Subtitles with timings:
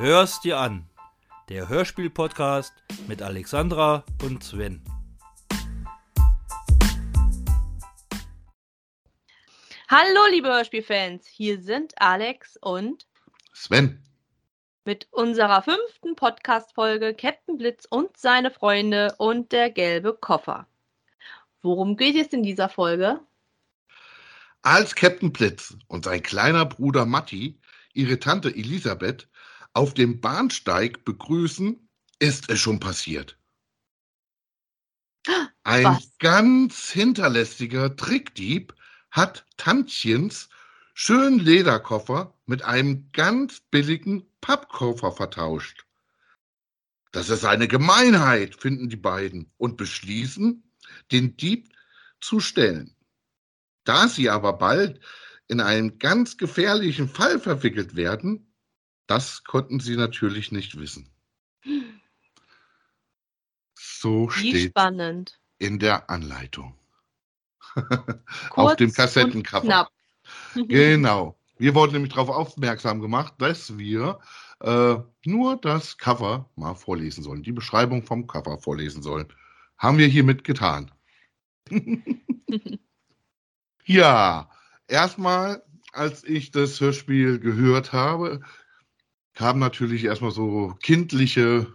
[0.00, 0.88] Hör's dir an.
[1.48, 2.72] Der Hörspiel-Podcast
[3.08, 4.80] mit Alexandra und Sven.
[9.88, 11.26] Hallo, liebe Hörspielfans.
[11.26, 13.08] Hier sind Alex und
[13.52, 14.00] Sven.
[14.84, 20.68] mit unserer fünften Podcast-Folge Captain Blitz und seine Freunde und der gelbe Koffer.
[21.60, 23.18] Worum geht es in dieser Folge?
[24.62, 27.58] Als Captain Blitz und sein kleiner Bruder Matti
[27.94, 29.28] ihre Tante Elisabeth
[29.78, 31.88] auf dem Bahnsteig begrüßen,
[32.18, 33.38] ist es schon passiert.
[35.62, 36.18] Ein Was?
[36.18, 38.74] ganz hinterlästiger Trickdieb
[39.12, 40.48] hat Tantchens
[40.94, 45.86] schönen Lederkoffer mit einem ganz billigen Pappkoffer vertauscht.
[47.12, 50.68] Das ist eine Gemeinheit, finden die beiden und beschließen,
[51.12, 51.68] den Dieb
[52.20, 52.96] zu stellen.
[53.84, 54.98] Da sie aber bald
[55.46, 58.47] in einen ganz gefährlichen Fall verwickelt werden,
[59.08, 61.10] das konnten sie natürlich nicht wissen.
[63.74, 65.40] So Wie steht spannend.
[65.58, 66.78] in der Anleitung.
[68.50, 69.88] Auf dem Kassettencover.
[70.54, 71.38] Genau.
[71.56, 74.18] Wir wurden nämlich darauf aufmerksam gemacht, dass wir
[74.60, 79.26] äh, nur das Cover mal vorlesen sollen, die Beschreibung vom Cover vorlesen sollen.
[79.78, 80.90] Haben wir hiermit getan.
[83.84, 84.50] ja,
[84.86, 85.62] erstmal,
[85.92, 88.40] als ich das Hörspiel gehört habe,
[89.38, 91.72] kamen natürlich erstmal so kindliche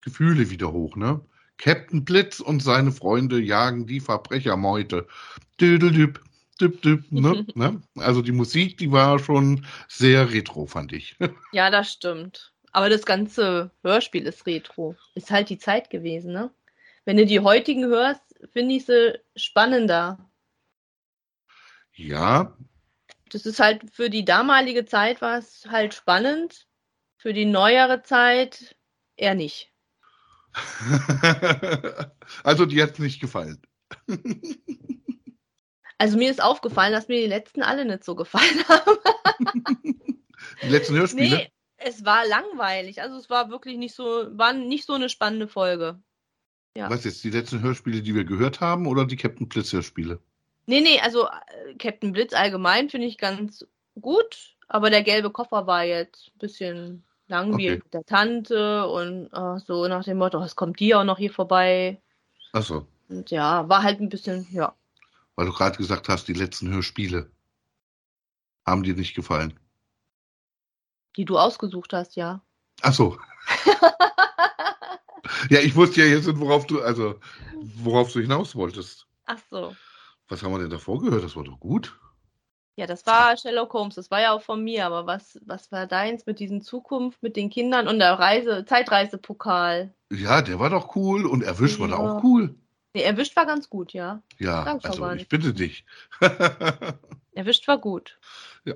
[0.00, 1.20] Gefühle wieder hoch, ne?
[1.58, 5.06] Captain Blitz und seine Freunde jagen die Verbrechermeute.
[5.60, 6.18] Düdeldüb,
[6.58, 7.44] düb, düb, ne?
[7.54, 7.82] ne?
[7.96, 11.14] Also die Musik, die war schon sehr retro, fand ich.
[11.52, 12.54] Ja, das stimmt.
[12.72, 14.96] Aber das ganze Hörspiel ist retro.
[15.14, 16.50] Ist halt die Zeit gewesen, ne?
[17.04, 18.22] Wenn du die heutigen hörst,
[18.54, 20.30] finde ich sie spannender.
[21.92, 22.56] Ja,
[23.28, 26.67] Das ist halt für die damalige Zeit war es halt spannend.
[27.18, 28.76] Für die neuere Zeit
[29.16, 29.72] eher nicht.
[32.42, 33.60] also die hat nicht gefallen.
[36.00, 38.98] Also mir ist aufgefallen, dass mir die letzten alle nicht so gefallen haben.
[40.62, 41.36] Die letzten Hörspiele?
[41.36, 43.02] Nee, es war langweilig.
[43.02, 46.00] Also es war wirklich nicht so, war nicht so eine spannende Folge.
[46.76, 46.88] ja.
[46.88, 50.20] Was jetzt, die letzten Hörspiele, die wir gehört haben, oder die Captain Blitz Hörspiele?
[50.66, 53.66] Nee, nee, also äh, Captain Blitz allgemein finde ich ganz
[54.00, 57.84] gut, aber der gelbe Koffer war jetzt ein bisschen langwierig Okay.
[57.84, 61.32] mit der Tante und äh, so nach dem Motto, es kommt die auch noch hier
[61.32, 62.00] vorbei.
[62.52, 64.74] Achso, Und ja, war halt ein bisschen, ja.
[65.36, 67.30] weil du gerade gesagt hast, die letzten Hörspiele
[68.66, 69.58] haben dir nicht gefallen.
[71.16, 72.42] Die du ausgesucht hast, ja.
[72.82, 73.18] Achso.
[75.50, 77.20] Ja, ich wusste ja jetzt, worauf du, also,
[77.76, 79.06] worauf du hinaus wolltest.
[79.26, 79.76] Ach so.
[80.28, 81.22] Was haben wir denn davor gehört?
[81.22, 81.98] Das war doch gut.
[82.78, 85.88] Ja, das war Sherlock Holmes, das war ja auch von mir, aber was, was war
[85.88, 89.92] deins mit diesen Zukunft, mit den Kindern und der Reise, Zeitreisepokal?
[90.12, 92.18] Ja, der war doch cool und erwischt war da Ja.
[92.18, 92.54] auch cool.
[92.94, 94.22] Nee, erwischt war ganz gut, ja.
[94.38, 95.84] Ja, doch also ich bitte dich.
[97.32, 98.20] Erwischt war gut.
[98.64, 98.74] Ja.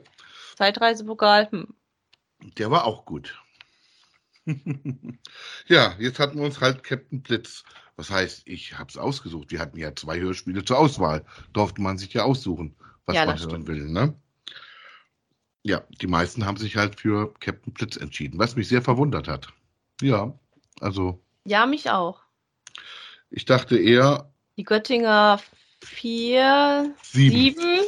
[0.56, 1.69] Zeitreisepokal, hm.
[2.58, 3.40] Der war auch gut.
[5.66, 7.64] ja, jetzt hatten wir uns halt Captain Blitz.
[7.97, 9.50] Was heißt, ich habe es ausgesucht.
[9.50, 11.25] Wir hatten ja zwei Hörspiele zur Auswahl.
[11.53, 12.75] Durfte man sich ja aussuchen,
[13.06, 13.88] was Ja, man hören will.
[13.88, 14.14] Ne?
[15.62, 19.48] Ja, die meisten haben sich halt für Captain Blitz entschieden, was mich sehr verwundert hat.
[20.00, 20.36] Ja,
[20.81, 22.20] also Ja, mich auch.
[23.31, 25.41] ich dachte eher Die Göttinger
[25.84, 27.60] 4, sieben.
[27.60, 27.81] 7.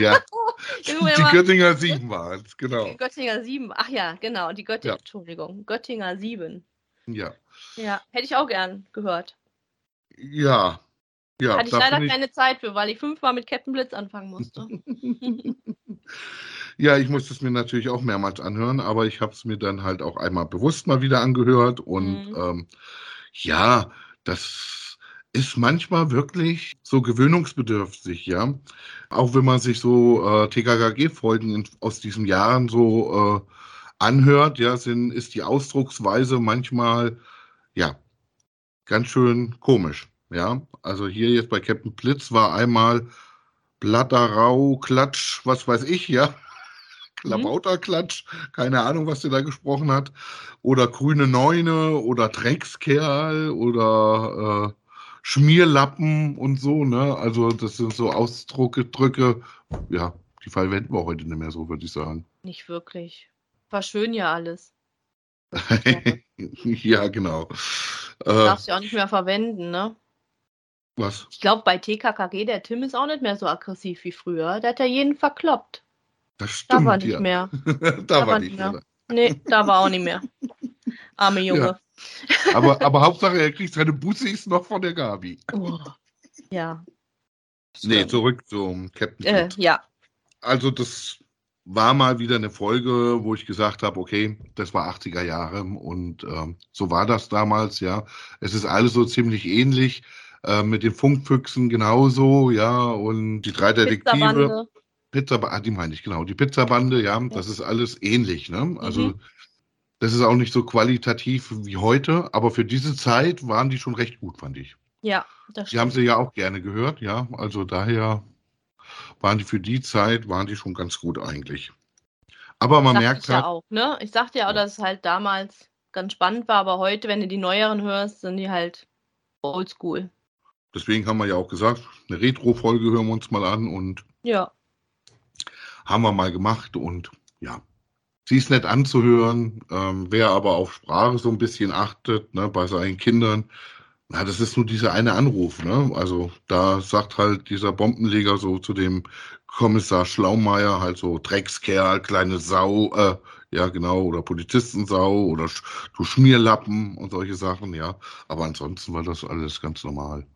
[0.00, 0.20] Ja,
[0.86, 2.94] die Göttinger sieben waren es, genau.
[2.96, 3.72] Göttinger 7.
[3.74, 4.52] Ach ja, genau.
[4.52, 4.98] Die Göttinger, Ja.
[4.98, 5.64] Entschuldigung.
[5.66, 6.64] Göttinger 7.
[7.06, 7.34] Ja,
[7.76, 9.36] Ja, hätte ich auch gern gehört.
[10.16, 10.80] ja.
[11.40, 14.30] ja Hatte ich leider ich- keine Zeit für, weil ich fünfmal mit Captain Blitz anfangen
[14.30, 14.66] musste.
[16.78, 19.82] Ja, ich musste es mir natürlich auch mehrmals anhören, aber ich habe es mir dann
[19.82, 21.80] halt auch einmal bewusst mal wieder angehört.
[21.80, 22.36] Und Mhm.
[22.36, 22.66] ähm,
[23.32, 23.90] ja,
[24.24, 24.85] das
[25.36, 28.54] ist manchmal wirklich so gewöhnungsbedürftig, ja.
[29.10, 33.52] Auch wenn man sich so äh, TKKG-Folgen aus diesen Jahren so äh,
[33.98, 37.18] anhört, ja, sind, ist die Ausdrucksweise manchmal,
[37.74, 37.96] ja,
[38.86, 40.62] ganz schön komisch, ja.
[40.82, 43.06] Also hier jetzt bei Captain Blitz war einmal
[43.80, 46.34] Blatterau, Klatsch, was weiß ich, ja.
[47.16, 50.12] Klabauterklatsch, keine Ahnung, was der da gesprochen hat.
[50.62, 54.85] Oder grüne Neune oder Dreckskerl oder äh,
[55.28, 57.16] Schmierlappen und so, ne?
[57.16, 59.42] Also das sind so Ausdrücke, Drücke,
[59.90, 60.14] ja,
[60.44, 62.26] die verwenden wir heute nicht mehr so, würde ich sagen.
[62.42, 63.30] Nicht wirklich.
[63.68, 64.72] War schön ja alles.
[66.64, 67.48] ja, genau.
[68.28, 69.96] Du Äh, darfst ja auch nicht mehr verwenden, ne?
[70.96, 71.28] was?
[71.30, 74.58] Ich glaube, bei TKKG, der Tim ist auch nicht mehr so aggressiv wie früher.
[74.60, 75.84] Der hat ja jeden verkloppt.
[76.38, 77.20] Das Da stimmt, war nicht ja.
[77.20, 77.50] mehr.
[78.06, 78.72] da war war nicht nicht mehr.
[78.72, 78.82] mehr.
[79.08, 80.22] Nee, da war auch nicht mehr.
[81.16, 81.78] Arme Junge.
[82.54, 85.38] Aber, aber Hauptsache, er kriegt seine Bussis noch von der Gabi.
[85.52, 85.78] Oh.
[86.50, 86.84] Ja.
[87.82, 89.82] Nee, zurück zum Captain Äh, ja.
[90.40, 91.18] Also das
[91.64, 96.22] war mal wieder eine Folge, wo ich gesagt habe, okay, das war 80er Jahre und
[96.22, 98.06] ähm, so war das damals, ja.
[98.40, 100.02] Es ist alles so ziemlich ähnlich,
[100.44, 104.68] äh, mit den Funkfüchsen genauso, ja, und die drei Detektive.
[105.10, 106.24] Pizza, ah, die meine ich, genau.
[106.24, 108.76] Die Pizzabande, ja, das ist alles ähnlich, ne?
[108.80, 109.20] Also, Mhm.
[109.98, 113.94] Das ist auch nicht so qualitativ wie heute, aber für diese Zeit waren die schon
[113.94, 114.76] recht gut, fand ich.
[115.02, 116.02] Ja, das Die haben stimmt.
[116.04, 117.26] sie ja auch gerne gehört, ja.
[117.32, 118.22] Also daher
[119.20, 121.72] waren die für die Zeit, waren die schon ganz gut eigentlich.
[122.58, 123.98] Aber man merkt ich ja halt, auch, ne?
[124.00, 127.28] Ich sagte ja auch, dass es halt damals ganz spannend war, aber heute, wenn du
[127.28, 128.86] die neueren hörst, sind die halt
[129.42, 130.10] oldschool.
[130.74, 134.50] deswegen haben wir ja auch gesagt, eine Retro-Folge hören wir uns mal an und Ja.
[135.86, 137.10] haben wir mal gemacht und
[137.40, 137.62] ja.
[138.28, 142.66] Sie ist nett anzuhören, ähm, wer aber auf Sprache so ein bisschen achtet, ne, bei
[142.66, 143.50] seinen Kindern,
[144.08, 145.90] na, das ist nur dieser eine Anruf, ne?
[145.94, 149.04] Also da sagt halt dieser Bombenleger so zu dem
[149.46, 153.16] Kommissar Schlaumeier halt so Dreckskerl, kleine Sau, äh,
[153.52, 155.48] ja genau, oder Polizistensau oder
[155.96, 157.96] du Schmierlappen und solche Sachen, ja.
[158.28, 160.26] Aber ansonsten war das alles ganz normal.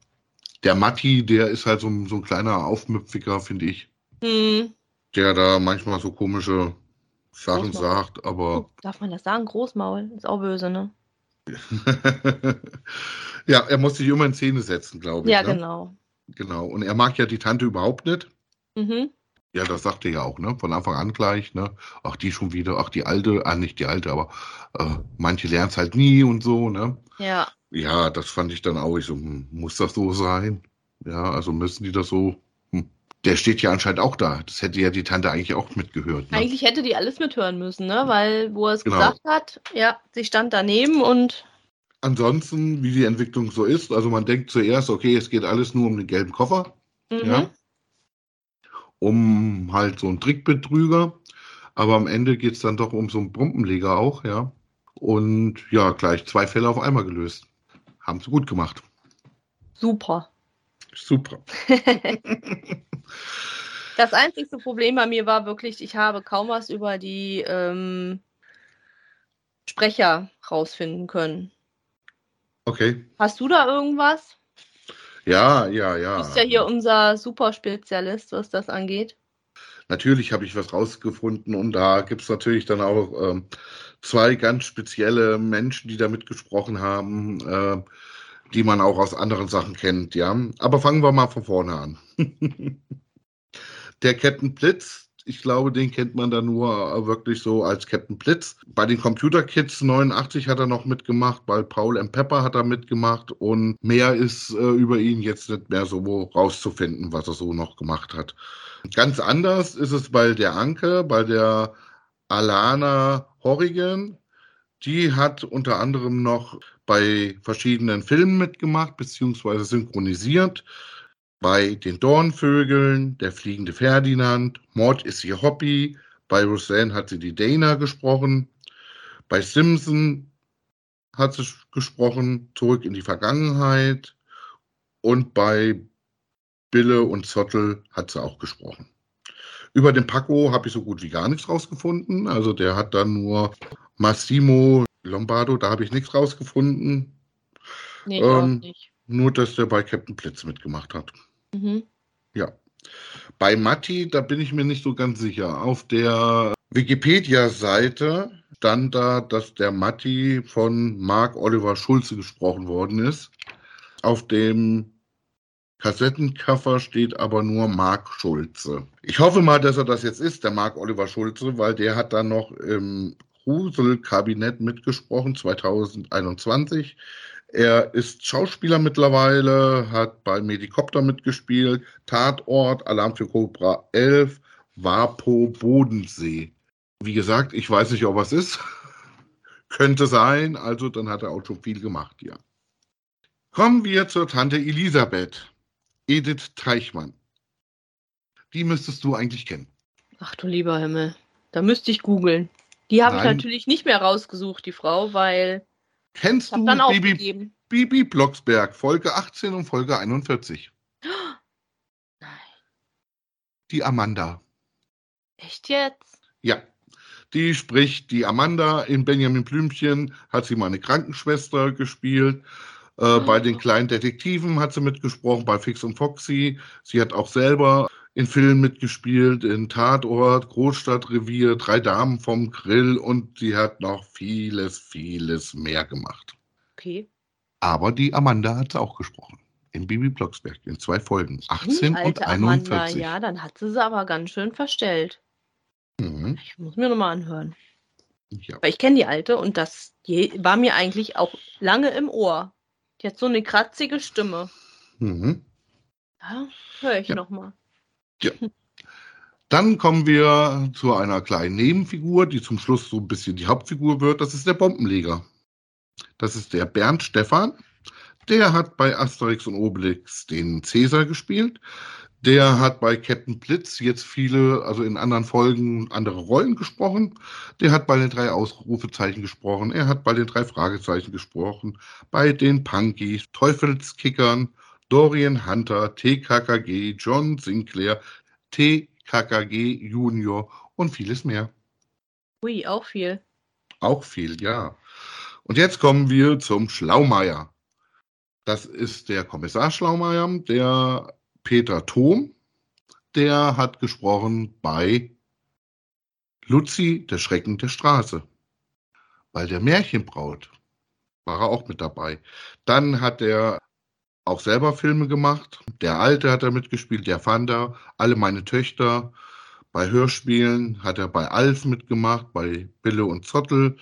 [0.65, 3.91] Der Matti, der ist halt so, ein- so ein kleiner Aufmüpfiger, finde ich
[4.23, 4.73] Hm.
[5.15, 6.75] der da manchmal so komische
[7.33, 7.97] Sachen Großmaul.
[7.97, 9.45] sagt, aber Oh, darf man das sagen?
[9.45, 10.11] Großmaul.
[10.17, 10.91] Ist auch böse, ne?
[13.47, 15.33] ja, er muss sich immer in Szene setzen, glaube ich.
[15.33, 15.55] Ja, ne?
[15.55, 15.95] genau.
[16.29, 16.67] Genau.
[16.67, 18.29] Und er mag ja die Tante überhaupt nicht.
[18.77, 19.11] Mhm.
[19.53, 20.57] Ja, das sagt er ja auch, ne?
[20.61, 21.75] Von Anfang an gleich, ne?
[22.05, 24.31] Ach, die schon wieder, ach, die alte, ah, nicht die alte, aber
[24.79, 26.97] äh, manche lernen es halt nie und so, ne?
[27.19, 27.49] Ja.
[27.71, 28.97] Ja, das fand ich dann auch.
[28.97, 30.63] Ich so, hm, muss das so sein?
[31.05, 32.37] Ja, also müssen die das so.
[33.25, 34.43] Der steht ja anscheinend auch da.
[34.47, 36.31] Das hätte ja die Tante eigentlich auch mitgehört.
[36.31, 36.39] Ne?
[36.39, 38.05] Eigentlich hätte die alles mithören müssen, ne?
[38.07, 38.97] Weil, wo er es Genau.
[38.97, 41.45] gesagt hat, ja, sie stand daneben und
[42.03, 45.87] Ansonsten, wie die Entwicklung so ist, also man denkt zuerst, okay, es geht alles nur
[45.87, 46.73] um den gelben Koffer,
[47.11, 47.27] mhm.
[47.27, 47.51] ja,
[49.01, 51.13] um halt so einen Trickbetrüger,
[51.75, 54.51] aber am Ende geht es dann doch um so einen Bombenleger auch, ja.
[54.95, 57.47] Und ja, gleich zwei Fälle auf einmal gelöst.
[58.01, 58.83] Haben sie gut gemacht.
[59.75, 60.30] super.
[60.95, 61.43] Super.
[63.97, 68.21] Das einzigste Problem bei mir war wirklich, ich habe kaum was über die ähm,
[69.69, 71.51] Sprecher rausfinden können.
[72.65, 73.05] Okay.
[73.19, 74.39] Hast du da irgendwas?
[75.27, 76.17] Ja, ja, ja.
[76.17, 79.19] Du bist ja hier unser Superspezialist, was das angeht.
[79.89, 83.49] Natürlich habe ich was rausgefunden und da gibt es natürlich dann auch ähm,
[84.01, 87.83] zwei ganz spezielle Menschen, die da mitgesprochen haben, äh,
[88.55, 90.37] die man auch aus anderen Sachen kennt, ja.
[90.59, 91.99] Aber fangen wir mal von vorne an.
[94.03, 98.17] Der Captain Blitz, ich glaube, den kennt man da nur äh, wirklich so als Captain
[98.17, 98.57] Blitz.
[98.67, 102.11] Bei den Computer Kids 89 hat er noch mitgemacht, bei Paul M.
[102.11, 107.13] Pepper hat er mitgemacht und mehr ist äh, über ihn jetzt nicht mehr so rauszufinden,
[107.13, 108.35] was er so noch gemacht hat.
[108.95, 111.75] Ganz anders ist es bei der Anke, bei der
[112.29, 114.17] Alana Horrigan.
[114.85, 116.59] Die hat unter anderem noch
[116.91, 120.65] bei verschiedenen Filmen mitgemacht, beziehungsweise synchronisiert.
[121.39, 125.97] Bei den Dornvögeln, der fliegende Ferdinand, Mord ist ihr Hobby.
[126.27, 128.49] Bei Roseanne hat sie die Dana gesprochen.
[129.29, 130.33] Bei Simpson
[131.15, 134.17] hat sie gesprochen, zurück in die Vergangenheit.
[135.01, 135.81] Und bei
[136.73, 138.89] Bille und Zottel hat sie auch gesprochen.
[139.75, 142.27] Über den Paco habe ich so gut wie gar nichts rausgefunden.
[142.27, 143.55] Also der hat dann nur
[143.97, 147.13] Massimo Lombardo, da habe ich nichts rausgefunden.
[148.07, 148.91] Nee, Ähm, nicht.
[149.07, 151.13] Nur, dass der bei Captain Blitz mitgemacht hat.
[151.53, 151.83] Mhm.
[152.35, 152.53] Ja.
[153.39, 155.63] Bei Matti, da bin ich mir nicht so ganz sicher.
[155.63, 163.31] Auf der Wikipedia-Seite stand da, dass der Matti von Mark Oliver Schulze gesprochen worden ist.
[164.03, 164.93] Auf dem
[165.79, 168.87] Kassettencover steht aber nur Mark Schulze.
[169.03, 172.13] Ich hoffe mal, dass er das jetzt ist, der Mark Oliver Schulze, weil der hat
[172.13, 176.97] dann noch im Grusel-Kabinett mitgesprochen, 2021.
[177.53, 184.41] Er ist Schauspieler mittlerweile, hat bei Medikopter mitgespielt, Tatort, Alarm für Cobra 11,
[184.77, 186.53] Wapo, Bodensee.
[187.03, 188.61] Wie gesagt, ich weiß nicht, ob was ist.
[189.69, 192.37] Könnte sein, also dann hat er auch schon viel gemacht, ja.
[193.51, 195.53] Kommen wir zur Tante Elisabeth,
[196.07, 197.15] Edith Teichmann.
[198.53, 199.67] Die müsstest du eigentlich kennen.
[200.19, 201.17] Ach du lieber Himmel.
[201.51, 202.49] Da müsste ich googeln.
[202.91, 205.67] Die habe ich natürlich nicht mehr rausgesucht, die Frau, weil
[206.15, 207.57] Kennst du dann Bibi, aufgegeben.
[207.69, 210.73] Bibi Blocksberg, Folge 18 und Folge 41?
[212.21, 212.31] Nein.
[213.71, 214.43] Die Amanda.
[215.37, 216.21] Echt jetzt?
[216.43, 216.63] Ja,
[217.33, 222.45] Die spricht die Amanda in Benjamin Blümchen, hat sie mal eine Krankenschwester gespielt.
[222.97, 226.59] Äh, bei den kleinen Detektiven hat sie mitgesprochen, bei Fix und Foxy.
[226.83, 227.89] Sie hat auch selber
[228.21, 234.79] in Filmen mitgespielt, in Tatort, Großstadtrevier, Drei Damen vom Grill und sie hat noch vieles,
[234.79, 236.35] vieles mehr gemacht.
[236.77, 237.09] Okay.
[237.61, 239.39] Aber die Amanda hat sie auch gesprochen.
[239.73, 241.41] In Bibi Blocksberg in zwei Folgen.
[241.49, 243.01] 18 Alte und Amanda, 41.
[243.01, 245.23] ja, dann hat sie sie aber ganz schön verstellt.
[245.99, 246.39] Mhm.
[246.45, 247.57] Ich muss mir nochmal anhören.
[248.29, 248.59] ja.
[248.61, 249.95] Weil ich kenne die alte und das
[250.37, 252.53] war mir eigentlich auch lange im Ohr.
[253.01, 254.51] Die hat so eine kratzige Stimme.
[254.99, 255.43] Mhm.
[256.21, 256.49] Ja,
[256.81, 257.15] höre ich Ja.
[257.15, 257.55] nochmal.
[259.49, 264.01] Dann kommen wir zu einer kleinen Nebenfigur, die zum Schluss so ein bisschen die Hauptfigur
[264.01, 264.21] wird.
[264.21, 265.25] Das ist der Bombenleger.
[266.19, 267.55] Das ist der Bernd Stephan.
[268.29, 271.61] Der hat bei Asterix und Obelix den Cäsar gespielt.
[272.23, 277.15] Der hat bei Captain Blitz jetzt viele, also in anderen Folgen, andere Rollen gesprochen.
[277.61, 279.73] Der hat bei den drei Ausrufezeichen gesprochen.
[279.73, 281.79] Er hat bei den drei Fragezeichen gesprochen.
[282.11, 284.51] Bei den Punkies, Teufelskickern,
[284.91, 288.01] Dorian Hunter, TKKG, John Sinclair,
[288.51, 291.49] TKKG Junior und vieles mehr.
[292.45, 293.23] Ui, auch viel.
[293.79, 294.77] Auch viel, ja.
[295.45, 297.55] Und jetzt kommen wir zum Schlaumeier.
[298.45, 302.35] Das ist der Kommissar Schlaumeier, der Peter Thom.
[303.15, 305.15] Der hat gesprochen bei
[306.47, 308.23] Luzi, der Schrecken der Straße.
[309.33, 310.51] Bei der Märchenbraut
[311.25, 312.19] war er auch mit dabei.
[312.65, 313.59] Dann hat er
[314.25, 315.61] auch selber Filme gemacht.
[315.81, 319.13] Der Alte hat er mitgespielt, der Fanda, alle meine Töchter.
[319.73, 323.77] Bei Hörspielen hat er bei Alf mitgemacht, bei Bille und Zottel.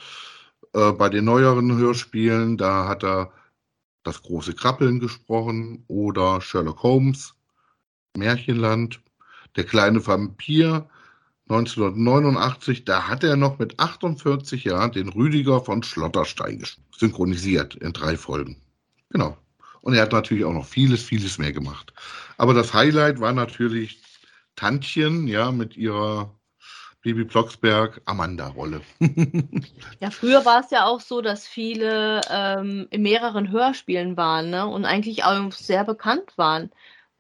[0.75, 3.33] Äh, bei den neueren Hörspielen, da hat er
[4.03, 7.35] das große Krabbeln gesprochen oder Sherlock Holmes,
[8.17, 9.01] Märchenland,
[9.57, 10.89] der kleine Vampir
[11.51, 16.63] 1989, da hat er noch mit 48 Jahren den Rüdiger von Schlotterstein
[16.95, 18.61] synchronisiert in drei Folgen.
[19.09, 19.39] Genau.
[19.81, 21.93] Und er hat natürlich auch noch vieles, vieles mehr gemacht.
[22.37, 24.01] Aber das Highlight war natürlich
[24.57, 26.35] Tantchen, ja, mit ihrer
[27.03, 28.83] Bibi Blocksberg Amanda-Rolle.
[30.01, 34.67] Ja, früher war es ja auch so, dass viele ähm, in mehreren Hörspielen waren, ne?
[34.67, 36.71] Und eigentlich auch sehr bekannt waren.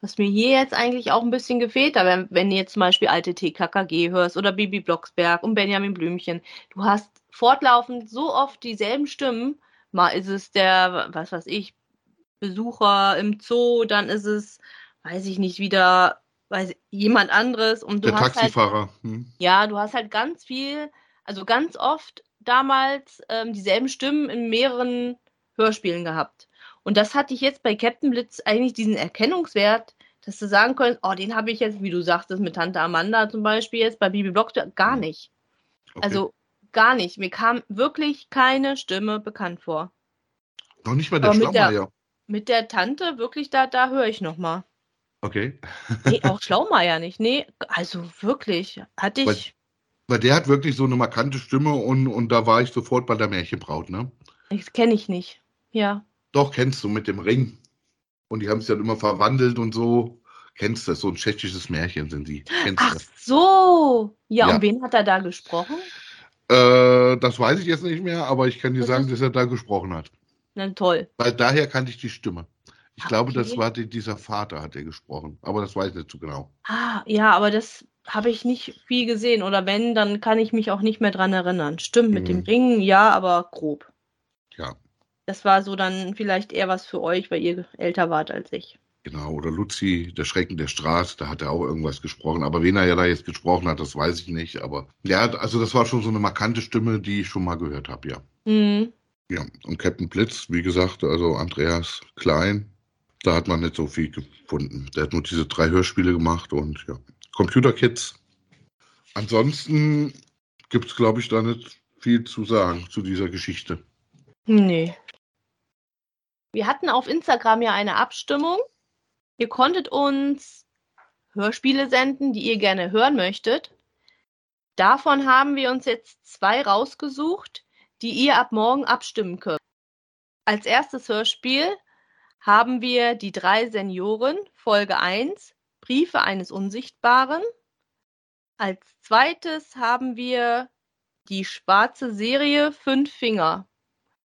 [0.00, 2.80] Was mir hier jetzt eigentlich auch ein bisschen gefehlt hat, wenn, wenn du jetzt zum
[2.80, 6.40] Beispiel alte TKKG hörst oder Bibi Blocksberg und Benjamin Blümchen.
[6.70, 9.60] Du hast fortlaufend so oft dieselben Stimmen.
[9.90, 11.74] Mal ist es der, was weiß ich,
[12.40, 14.58] Besucher im Zoo, dann ist es,
[15.02, 17.82] weiß ich nicht, wieder weiß, jemand anderes.
[17.82, 18.88] Und du Der hast halt Taxifahrer.
[19.02, 19.26] Hm.
[19.38, 20.90] ja, du hast halt ganz viel,
[21.24, 25.16] also ganz oft damals ähm, dieselben Stimmen in mehreren
[25.56, 26.48] Hörspielen gehabt.
[26.84, 31.00] Und das hatte ich jetzt bei Captain Blitz eigentlich diesen Erkennungswert, dass du sagen könntest,
[31.02, 34.08] oh, den habe ich jetzt, wie du sagtest, mit Tante Amanda zum Beispiel jetzt, bei
[34.08, 35.30] Bibi Blocksberg, gar nicht.
[35.94, 36.04] Okay.
[36.04, 36.34] Also
[36.72, 37.18] gar nicht.
[37.18, 39.92] Mir kam wirklich keine Stimme bekannt vor.
[40.84, 41.92] noch nicht mal der- Schlaumeier.
[42.28, 44.62] Mit der Tante, wirklich, da, da höre ich nochmal.
[45.22, 45.58] Okay.
[46.04, 47.18] Nee, auch Schlaumeier nicht.
[47.18, 48.80] Nee, also wirklich.
[48.96, 49.54] Hatte Weil- ich.
[50.10, 53.14] Weil der hat wirklich so eine markante Stimme und, und da war ich sofort bei
[53.14, 54.10] der Märchenbraut, ne?
[54.48, 55.42] Das kenne ich nicht.
[55.70, 56.02] Ja.
[56.32, 57.58] Doch, kennst du mit dem Ring.
[58.28, 60.18] Und die haben es dann immer verwandelt und so.
[60.54, 61.00] Kennst du das?
[61.00, 62.42] So ein tschechisches Märchen sind die.
[62.62, 64.16] Kennst Ach du so.
[64.28, 64.54] Ja, Ja.
[64.54, 65.76] und wen hat er da gesprochen?
[66.48, 66.58] das?
[66.58, 69.28] Äh, das weiß ich jetzt nicht mehr, aber ich kann dir Das sagen, dass er
[69.30, 70.10] da gesprochen hat.
[70.54, 71.08] Na toll.
[71.16, 72.46] Weil daher kannte ich die Stimme.
[72.96, 75.38] Ich Ah, glaube, das war die, dieser Vater, hat er gesprochen.
[75.42, 76.52] Aber das weiß ich nicht so genau.
[76.68, 79.42] Ah, ja, aber das habe ich nicht viel gesehen.
[79.42, 81.78] Oder wenn, dann kann ich mich auch nicht mehr dran erinnern.
[81.80, 82.44] Stimmt, mit dem Mhm.
[82.46, 83.92] Ringen, ja, aber grob.
[84.56, 84.76] Ja,
[85.26, 88.80] Das war so dann vielleicht eher was für euch, weil ihr älter wart als ich.
[89.02, 89.32] genau.
[89.32, 92.42] Oder Luzi, der Schrecken der Straße, da hat er auch irgendwas gesprochen.
[92.44, 94.62] Aber wen er ja da jetzt gesprochen hat, das weiß ich nicht.
[94.62, 97.88] Aber ja, also das war schon so eine markante Stimme, die ich schon mal gehört
[97.88, 98.22] habe, ja.
[98.46, 98.92] Hm.
[99.30, 102.70] Ja, und Captain Blitz, wie gesagt, also Andreas Klein,
[103.22, 104.90] da hat man nicht so viel gefunden.
[104.96, 106.98] Der hat nur diese drei Hörspiele gemacht und ja.
[107.34, 108.14] Computer Kids.
[109.14, 110.12] Ansonsten
[110.70, 113.82] gibt es, glaube ich, da nicht viel zu sagen zu dieser Geschichte.
[114.46, 114.94] Nee.
[116.52, 118.58] Wir hatten auf Instagram ja eine Abstimmung.
[119.36, 120.66] Ihr konntet uns
[121.32, 123.74] Hörspiele senden, die ihr gerne hören möchtet.
[124.76, 127.64] Davon haben wir uns jetzt zwei rausgesucht,
[128.02, 129.60] die ihr ab morgen abstimmen könnt.
[130.44, 131.76] Als erstes Hörspiel
[132.40, 137.42] haben wir Die drei Senioren, Folge 1, Briefe eines Unsichtbaren.
[138.56, 140.70] Als zweites haben wir
[141.28, 143.68] die schwarze Serie Fünf Finger.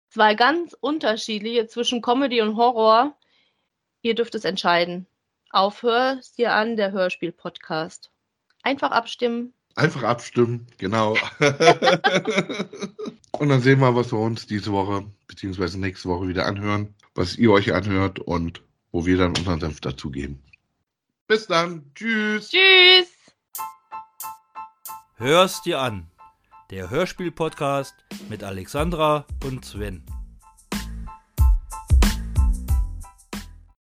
[0.09, 3.17] Zwei ganz unterschiedliche zwischen Comedy und Horror.
[4.01, 5.07] Ihr dürft es entscheiden.
[5.51, 8.11] Auf Hör's dir an, der Hörspiel-Podcast.
[8.63, 9.53] Einfach abstimmen.
[9.75, 11.15] Einfach abstimmen, genau.
[13.31, 17.37] und dann sehen wir, was wir uns diese Woche beziehungsweise nächste Woche wieder anhören, was
[17.37, 18.61] ihr euch anhört und
[18.91, 20.41] wo wir dann unseren Senf dazugeben.
[21.27, 21.91] Bis dann.
[21.95, 22.49] Tschüss.
[22.49, 23.07] Tschüss.
[25.15, 26.07] Hörst dir an.
[26.71, 27.95] Der Hörspiel-Podcast
[28.29, 30.03] mit Alexandra und Sven.